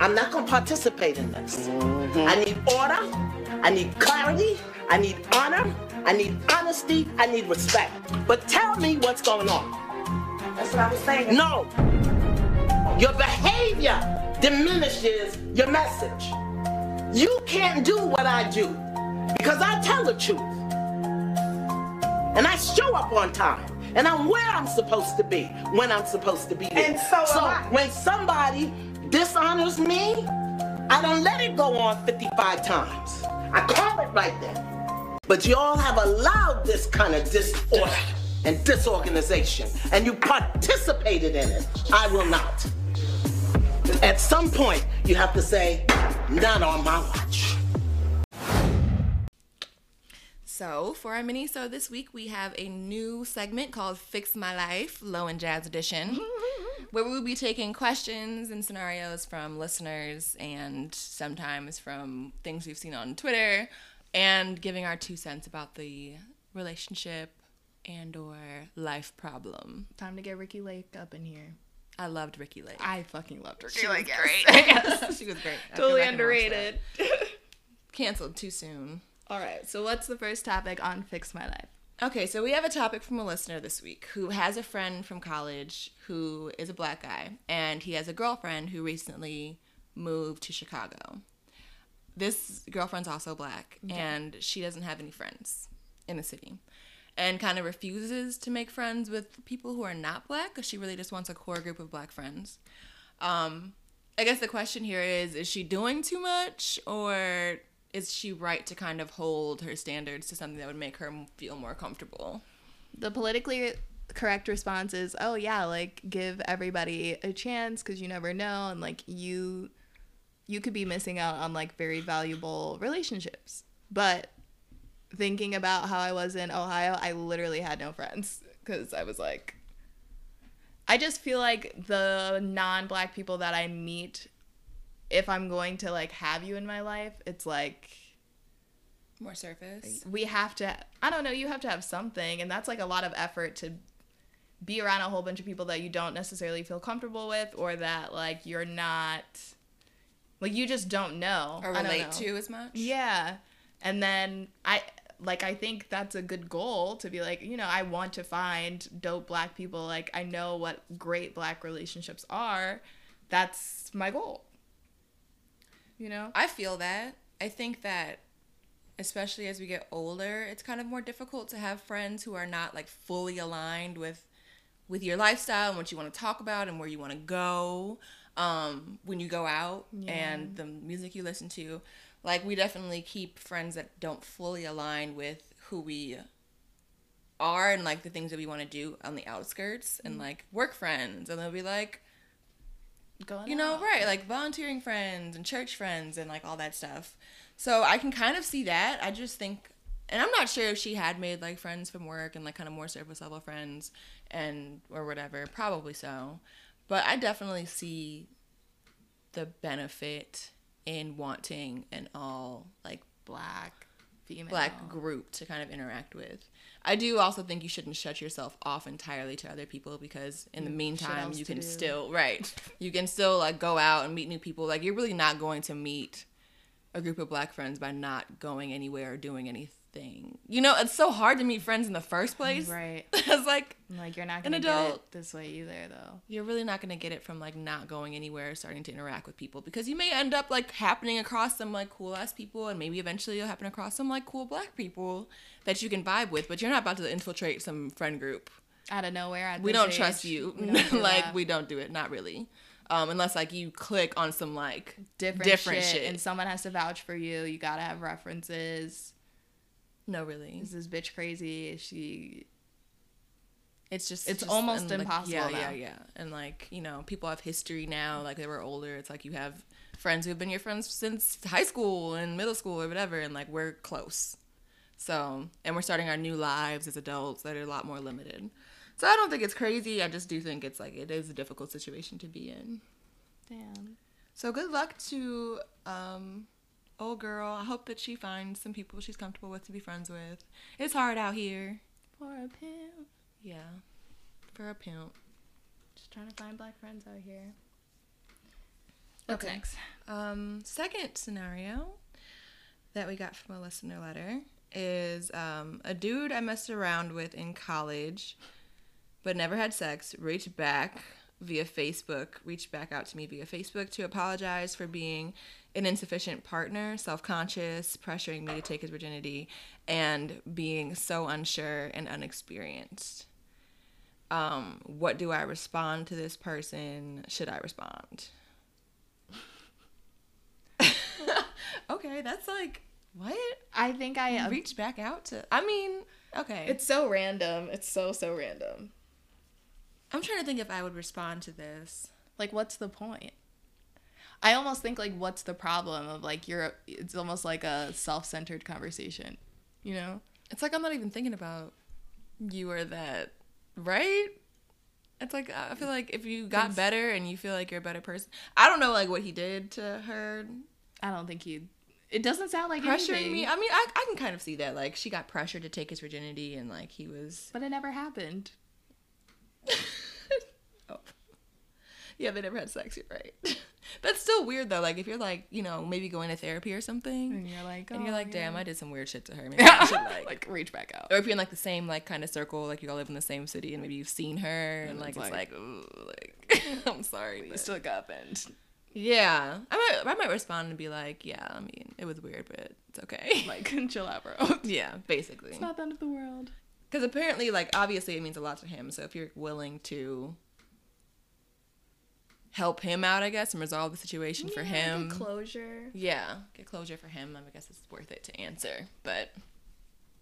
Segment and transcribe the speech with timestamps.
[0.00, 1.68] I'm not going to participate in this.
[1.68, 2.98] I need order.
[3.62, 4.58] I need clarity.
[4.90, 5.74] I need honor.
[6.04, 7.08] I need honesty.
[7.18, 7.92] I need respect.
[8.26, 9.70] But tell me what's going on.
[10.56, 11.36] That's what I was saying.
[11.36, 11.66] No.
[12.98, 13.98] Your behavior
[14.40, 16.24] diminishes your message.
[17.16, 18.68] You can't do what I do
[19.38, 20.40] because I tell the truth.
[22.36, 23.64] And I show up on time.
[23.94, 26.90] And I'm where I'm supposed to be when I'm supposed to be there.
[26.90, 28.72] And so am so when somebody
[29.14, 30.26] dishonors me,
[30.90, 33.22] I don't let it go on 55 times.
[33.52, 35.18] I call it right then.
[35.28, 37.94] But you all have allowed this kind of disorder
[38.44, 41.64] and disorganization, and you participated in it.
[41.92, 42.66] I will not.
[44.02, 45.86] At some point, you have to say,
[46.28, 47.53] not on my watch.
[50.56, 54.54] So, for our mini so this week, we have a new segment called Fix My
[54.54, 56.20] Life, Low and Jazz Edition,
[56.92, 62.78] where we will be taking questions and scenarios from listeners and sometimes from things we've
[62.78, 63.68] seen on Twitter
[64.14, 66.12] and giving our two cents about the
[66.54, 67.32] relationship
[67.84, 68.36] and or
[68.76, 69.88] life problem.
[69.96, 71.56] Time to get Ricki Lake up in here.
[71.98, 72.76] I loved Ricki Lake.
[72.78, 74.06] I fucking loved Ricki Lake.
[74.06, 74.46] she Lake.
[74.46, 75.18] was yes.
[75.18, 75.58] she was great.
[75.72, 76.68] I totally go back and watch that.
[76.68, 76.78] underrated.
[77.90, 79.00] Canceled too soon.
[79.28, 79.68] All right.
[79.68, 81.68] So what's the first topic on Fix My Life?
[82.02, 85.06] Okay, so we have a topic from a listener this week who has a friend
[85.06, 89.60] from college who is a black guy, and he has a girlfriend who recently
[89.94, 91.20] moved to Chicago.
[92.16, 95.68] This girlfriend's also black, and she doesn't have any friends
[96.08, 96.58] in the city,
[97.16, 100.76] and kind of refuses to make friends with people who are not black because she
[100.76, 102.58] really just wants a core group of black friends.
[103.20, 103.74] Um,
[104.18, 107.60] I guess the question here is: Is she doing too much, or
[107.94, 111.12] is she right to kind of hold her standards to something that would make her
[111.36, 112.42] feel more comfortable?
[112.98, 113.72] The politically
[114.12, 118.80] correct response is, "Oh yeah, like give everybody a chance because you never know, and
[118.80, 119.70] like you,
[120.46, 124.26] you could be missing out on like very valuable relationships." But
[125.16, 129.18] thinking about how I was in Ohio, I literally had no friends because I was
[129.20, 129.54] like,
[130.88, 134.26] I just feel like the non-black people that I meet,
[135.14, 137.88] if I'm going to like have you in my life, it's like
[139.20, 140.04] More surface.
[140.10, 142.86] we have to i don't know you have to have something and that's like a
[142.86, 143.70] lot of effort to
[144.64, 147.76] be around a whole bunch of people that you don't necessarily feel comfortable with or
[147.76, 149.24] that like you're not
[150.40, 152.10] like you just don't know Or relate know.
[152.10, 152.70] to as much?
[152.74, 153.36] yeah
[153.82, 154.82] and then i
[155.20, 158.24] like i think that's a good goal to be like you know i want to
[158.24, 162.80] find dope black people like i know what great black relationships are
[163.28, 164.44] that's my goal
[165.98, 167.16] you know I feel that.
[167.40, 168.20] I think that
[168.98, 172.46] especially as we get older, it's kind of more difficult to have friends who are
[172.46, 174.26] not like fully aligned with
[174.88, 177.18] with your lifestyle and what you want to talk about and where you want to
[177.18, 177.98] go
[178.36, 181.80] um, when you go out and the music you listen to.
[182.22, 186.18] Like we definitely keep friends that don't fully align with who we
[187.40, 190.44] are and like the things that we want to do on the outskirts and like
[190.52, 192.00] work friends and they'll be like
[193.26, 193.80] going you know out.
[193.80, 197.14] right like volunteering friends and church friends and like all that stuff.
[197.56, 198.98] So i can kind of see that.
[199.02, 199.70] I just think
[200.08, 202.68] and i'm not sure if she had made like friends from work and like kind
[202.68, 203.90] of more surface level friends
[204.30, 205.46] and or whatever.
[205.52, 206.40] Probably so.
[206.88, 208.28] But i definitely see
[209.32, 210.50] the benefit
[210.86, 213.86] in wanting an all like black
[214.26, 214.48] female.
[214.48, 216.48] black group to kind of interact with.
[216.84, 220.64] I do also think you shouldn't shut yourself off entirely to other people because in
[220.64, 221.62] the meantime you can do.
[221.62, 222.52] still right.
[222.78, 224.66] You can still like go out and meet new people.
[224.66, 226.26] Like you're really not going to meet
[226.94, 230.38] a group of black friends by not going anywhere or doing anything.
[230.48, 232.68] You know, it's so hard to meet friends in the first place.
[232.68, 233.04] Right.
[233.12, 236.20] it's like Like you're not An gonna get adult- it this way either, though.
[236.28, 239.26] you're really not to get it from like not going anywhere or starting to interact
[239.26, 242.68] with people because you may end up like happening across some like cool ass people
[242.68, 245.28] and maybe eventually you'll happen across some like cool black people
[245.64, 248.50] that you can vibe with but you're not about to infiltrate some friend group
[248.90, 251.34] Out of nowhere, we don't age, trust you we don't do like that.
[251.34, 252.48] we don't do it not really
[252.90, 256.08] um, unless like you click on some like different, different shit, shit.
[256.08, 257.42] and someone has to vouch for you.
[257.42, 259.12] You gotta have references.
[260.06, 261.68] no really Is this bitch crazy?
[261.68, 262.46] Is she?
[263.90, 265.58] it's just It's just- almost and, like, impossible yeah now.
[265.58, 269.10] yeah yeah and like you know people have history now like they were older it's
[269.10, 269.62] like you have
[269.98, 273.48] friends who've been your friends since high school and middle school or whatever and like
[273.48, 274.36] we're close
[274.96, 278.50] so and we're starting our new lives as adults that are a lot more limited
[278.96, 281.34] so i don't think it's crazy i just do think it's like it is a
[281.34, 282.80] difficult situation to be in
[283.48, 283.96] Damn.
[284.34, 286.46] so good luck to um
[287.00, 290.08] old girl i hope that she finds some people she's comfortable with to be friends
[290.10, 290.44] with
[290.78, 291.80] it's hard out here
[292.18, 293.08] For a pimp.
[293.42, 293.56] yeah
[294.54, 295.12] for a pimp
[295.96, 297.52] Just trying to find black friends out here.
[299.26, 299.54] What's Okay.
[299.54, 299.76] next?
[300.06, 301.94] Um, second scenario
[302.92, 304.40] that we got from a listener letter
[304.72, 308.36] is um, a dude I messed around with in college,
[309.24, 311.02] but never had sex, reached back
[311.40, 315.32] via Facebook, reached back out to me via Facebook to apologize for being
[315.74, 319.48] an insufficient partner, self conscious, pressuring me to take his virginity,
[319.88, 323.26] and being so unsure and unexperienced.
[324.30, 327.24] Um, what do I respond to this person?
[327.28, 328.28] Should I respond?
[331.90, 332.82] okay, that's like
[333.16, 333.36] what?
[333.72, 334.36] I think I.
[334.38, 335.44] I reached back out to.
[335.50, 336.02] I mean,
[336.36, 336.66] okay.
[336.68, 337.68] it's so random.
[337.72, 338.90] It's so so random.
[340.14, 342.08] I'm trying to think if I would respond to this.
[342.38, 343.32] Like, what's the point?
[344.42, 346.74] I almost think like, what's the problem of like you're?
[346.86, 349.38] It's almost like a self-centered conversation,
[349.82, 350.20] you know?
[350.50, 351.72] It's like I'm not even thinking about
[352.38, 353.32] you or that,
[353.76, 354.28] right?
[355.20, 357.82] It's like I feel like if you got better and you feel like you're a
[357.82, 358.28] better person.
[358.56, 360.46] I don't know like what he did to her
[361.02, 361.62] I don't think he.
[362.10, 363.46] It doesn't sound like pressuring anything, me.
[363.46, 364.74] I mean, I, I can kind of see that.
[364.74, 367.92] Like she got pressured to take his virginity and like he was but it never
[367.92, 368.50] happened.
[372.14, 372.16] oh.
[372.18, 373.34] Yeah, they never had sex, you're right.
[374.02, 374.80] That's still weird though.
[374.80, 377.90] Like if you're like, you know, maybe going to therapy or something And you're like,
[377.90, 378.60] and you're oh, like, damn, yeah.
[378.60, 379.48] I did some weird shit to her.
[379.48, 381.08] Maybe I should like, like reach back out.
[381.10, 383.08] or if you're in like the same like kind of circle, like you all live
[383.08, 385.52] in the same city and maybe you've seen her and, And like it's it's like-
[385.52, 387.42] like, ooh, like I'm sorry.
[387.42, 388.42] We but- still up and
[388.94, 392.46] yeah, I might I might respond and be like, yeah, I mean, it was weird,
[392.48, 393.44] but it's okay.
[393.48, 394.58] like chill out, bro.
[394.62, 395.50] yeah, basically.
[395.50, 396.52] It's not the end of the world.
[396.88, 398.92] Because apparently, like, obviously, it means a lot to him.
[398.92, 400.36] So if you're willing to
[402.54, 405.90] help him out, I guess, and resolve the situation for him, get closure.
[405.92, 407.36] yeah, get closure for him.
[407.36, 408.88] I guess it's worth it to answer.
[409.02, 409.30] But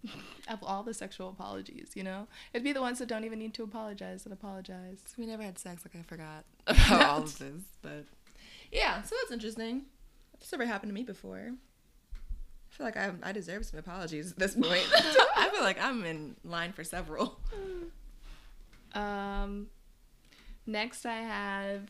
[0.49, 3.53] Of all the sexual apologies, you know, it'd be the ones that don't even need
[3.53, 4.99] to apologize that apologize.
[5.17, 5.83] we never had sex.
[5.85, 7.61] Like I forgot about all of this.
[7.81, 8.05] But
[8.71, 9.83] yeah, so that's interesting.
[10.33, 11.51] That's never happened to me before.
[12.11, 14.83] I feel like I I deserve some apologies at this point.
[15.37, 17.39] I feel like I'm in line for several.
[18.93, 19.67] Um,
[20.65, 21.89] next I have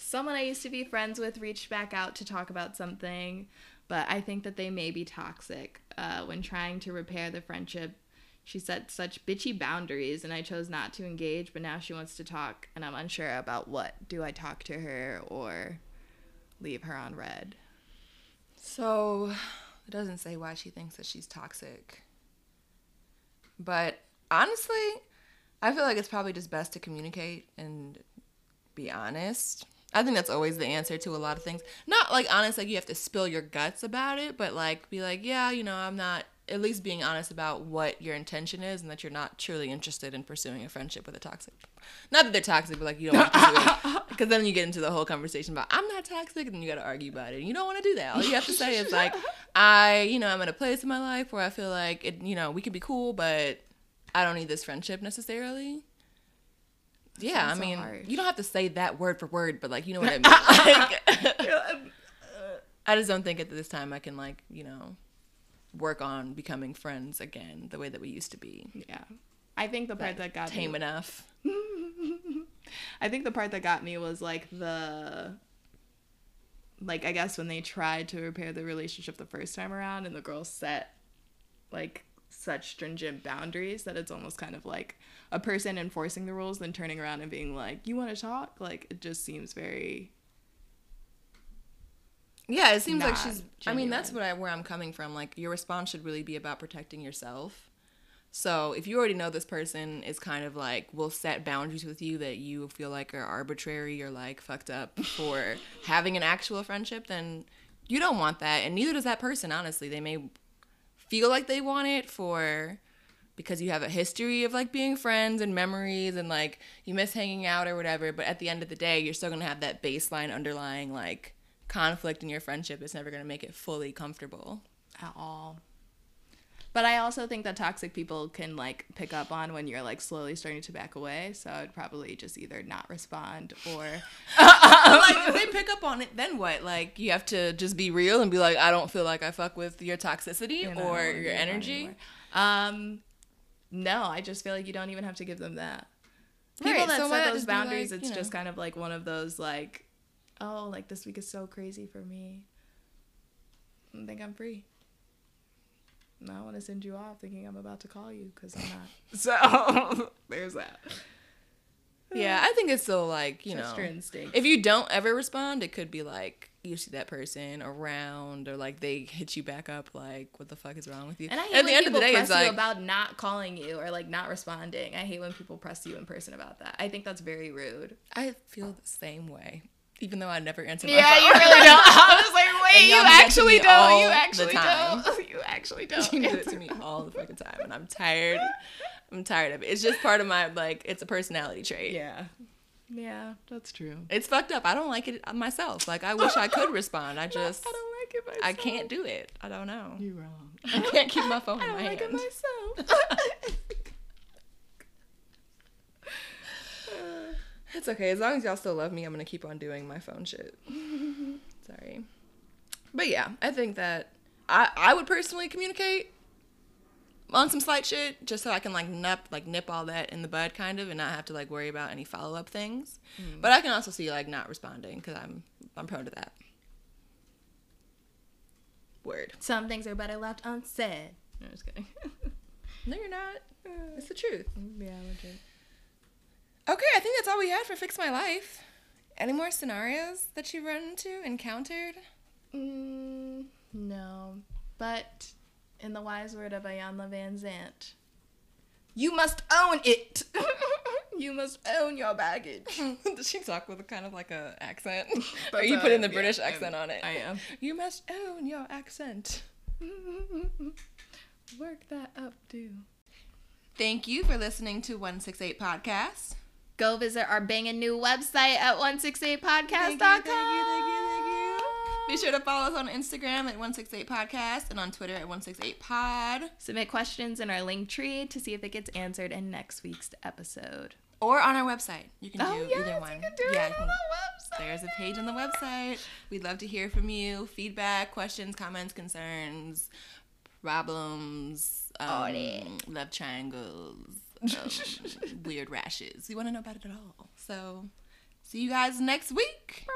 [0.00, 3.46] someone I used to be friends with reached back out to talk about something,
[3.86, 5.82] but I think that they may be toxic.
[5.98, 7.96] Uh, when trying to repair the friendship,
[8.42, 11.52] she set such bitchy boundaries, and I chose not to engage.
[11.52, 14.08] But now she wants to talk, and I'm unsure about what.
[14.08, 15.78] Do I talk to her or
[16.60, 17.54] leave her on read?
[18.56, 19.32] So
[19.86, 22.02] it doesn't say why she thinks that she's toxic.
[23.58, 23.98] But
[24.30, 24.76] honestly,
[25.60, 27.98] I feel like it's probably just best to communicate and
[28.74, 29.66] be honest.
[29.92, 31.62] I think that's always the answer to a lot of things.
[31.86, 35.02] Not like honest, like you have to spill your guts about it, but like be
[35.02, 36.24] like, yeah, you know, I'm not.
[36.48, 40.14] At least being honest about what your intention is and that you're not truly interested
[40.14, 41.54] in pursuing a friendship with a toxic.
[42.10, 44.02] Not that they're toxic, but like you don't want to do it.
[44.08, 46.68] Because then you get into the whole conversation about I'm not toxic, and then you
[46.68, 47.36] got to argue about it.
[47.36, 48.16] And you don't want to do that.
[48.16, 49.14] All you have to say is like,
[49.54, 52.20] I, you know, I'm at a place in my life where I feel like it,
[52.20, 53.60] you know, we could be cool, but
[54.12, 55.84] I don't need this friendship necessarily.
[57.22, 58.06] Yeah, I so mean, harsh.
[58.06, 60.18] you don't have to say that word for word, but like, you know what I
[60.76, 60.78] mean.
[60.78, 61.02] Like,
[61.66, 61.74] uh.
[62.86, 64.96] I just don't think at this time I can like, you know,
[65.78, 68.66] work on becoming friends again the way that we used to be.
[68.88, 69.04] Yeah.
[69.56, 71.32] I think the part that got Tame me enough.
[73.00, 75.36] I think the part that got me was like the
[76.80, 80.16] like I guess when they tried to repair the relationship the first time around and
[80.16, 80.94] the girl set
[81.72, 84.98] like such stringent boundaries that it's almost kind of like
[85.30, 88.56] a person enforcing the rules then turning around and being like you want to talk
[88.58, 90.10] like it just seems very
[92.48, 93.42] Yeah, it seems like she's.
[93.66, 95.14] I mean, that's what I, where I'm coming from.
[95.14, 97.70] Like, your response should really be about protecting yourself.
[98.32, 102.02] So, if you already know this person is kind of like will set boundaries with
[102.02, 105.56] you that you feel like are arbitrary or like fucked up for
[105.86, 107.44] having an actual friendship, then
[107.86, 109.52] you don't want that, and neither does that person.
[109.52, 110.18] Honestly, they may
[111.10, 112.78] feel like they want it for
[113.36, 117.12] because you have a history of like being friends and memories and like you miss
[117.12, 119.46] hanging out or whatever but at the end of the day you're still going to
[119.46, 121.34] have that baseline underlying like
[121.68, 124.62] conflict in your friendship it's never going to make it fully comfortable
[125.02, 125.60] at all.
[126.72, 130.00] But I also think that toxic people can like pick up on when you're like
[130.00, 131.32] slowly starting to back away.
[131.32, 133.82] So I'd probably just either not respond or
[134.38, 137.90] like if they pick up on it then what like you have to just be
[137.90, 140.82] real and be like i don't feel like i fuck with your toxicity you know,
[140.82, 141.90] or I don't wanna your energy.
[142.32, 143.00] Um,
[143.70, 145.86] no, I just feel like you don't even have to give them that.
[146.58, 148.92] People Right, that so set those boundaries, like, it's you just kind of like one
[148.92, 149.86] of those like,
[150.40, 152.42] oh, like this week is so crazy for me.
[153.94, 154.64] I think I'm free.
[156.28, 158.88] I want to send you off thinking I'm about to call you because I'm not.
[159.18, 160.78] So there's that.
[162.12, 164.36] Yeah, I think it's still like you Trust know, instinct.
[164.36, 168.56] if you don't ever respond, it could be like you see that person around, or
[168.56, 171.28] like they hit you back up, like what the fuck is wrong with you?
[171.30, 172.82] And I hate At when the end of the people day, press you like about
[172.82, 174.94] not calling you or like not responding.
[174.94, 176.74] I hate when people press you in person about that.
[176.78, 177.96] I think that's very rude.
[178.14, 179.62] I feel the same way,
[180.00, 180.86] even though I never answer.
[180.86, 181.24] my Yeah, phone.
[181.24, 181.80] you really don't.
[181.86, 184.00] I was like, wait, you y'all do that to actually don't.
[184.00, 185.28] You actually don't.
[185.30, 186.12] You actually don't.
[186.12, 188.40] you do it to me all the fucking time, and I'm tired.
[189.12, 189.66] I'm tired of it.
[189.66, 190.82] It's just part of my like.
[190.84, 191.92] It's a personality trait.
[191.92, 192.24] Yeah.
[192.92, 193.96] Yeah, that's true.
[194.10, 194.66] It's fucked up.
[194.66, 195.86] I don't like it myself.
[195.86, 197.20] Like I wish I could respond.
[197.20, 198.44] I just I don't like it myself.
[198.44, 199.30] I can't do it.
[199.40, 199.92] I don't know.
[200.00, 200.50] You're wrong.
[200.64, 202.14] I can't keep my phone I in don't my like hand.
[202.14, 203.59] it myself.
[207.74, 208.10] It's okay.
[208.10, 210.56] As long as y'all still love me, I'm gonna keep on doing my phone shit.
[211.66, 212.02] Sorry.
[212.92, 214.08] But yeah, I think that
[214.48, 216.12] I I would personally communicate
[217.32, 220.22] on some slight shit just so I can like nip like nip all that in
[220.22, 222.98] the bud kind of and not have to like worry about any follow up things.
[223.16, 223.40] Hmm.
[223.40, 225.42] But I can also see like not responding because I'm
[225.76, 226.32] I'm prone to that.
[229.04, 229.32] Word.
[229.38, 231.12] Some things are better left unsaid.
[231.40, 231.86] No, just kidding.
[232.86, 233.36] No, you're not.
[233.96, 234.46] It's the truth.
[234.80, 235.38] yeah, legit.
[236.70, 238.62] Okay, I think that's all we had for Fix My Life.
[239.18, 241.96] Any more scenarios that you've run into, encountered?
[242.54, 244.36] Mm, no.
[244.78, 245.32] But
[245.80, 247.94] in the wise word of Iyanla Vanzant,
[248.94, 250.22] you must own it.
[251.18, 252.80] you must own your baggage.
[253.16, 255.08] Does she talk with a kind of like a accent?
[255.52, 257.00] or you how put in the yeah, British I'm- accent on it?
[257.02, 257.40] I am.
[257.58, 259.42] You must own your accent.
[261.58, 262.70] Work that up, too.
[263.76, 266.36] Thank you for listening to 168 Podcast.
[266.80, 269.68] Go visit our banging new website at 168podcast.com.
[269.68, 272.08] Thank you, thank you, thank you, thank you.
[272.08, 275.78] Be sure to follow us on Instagram at 168 Podcast and on Twitter at 168
[275.78, 279.82] Pod Submit questions in our link tree to see if it gets answered in next
[279.82, 280.94] week's episode.
[281.20, 282.04] or on our website.
[282.20, 283.12] You can Oh, do yes, either one.
[283.12, 284.58] you can do Yeah, it on the website.
[284.58, 285.98] There's a page on the website.
[286.30, 287.46] We'd love to hear from you.
[287.46, 289.90] Feedback, questions, comments, concerns,
[290.62, 294.08] problems, um, love triangles,
[294.42, 294.70] um,
[295.44, 296.28] weird rashes.
[296.28, 297.28] We want to know about it at all.
[297.36, 297.86] So,
[298.42, 299.86] see you guys next week.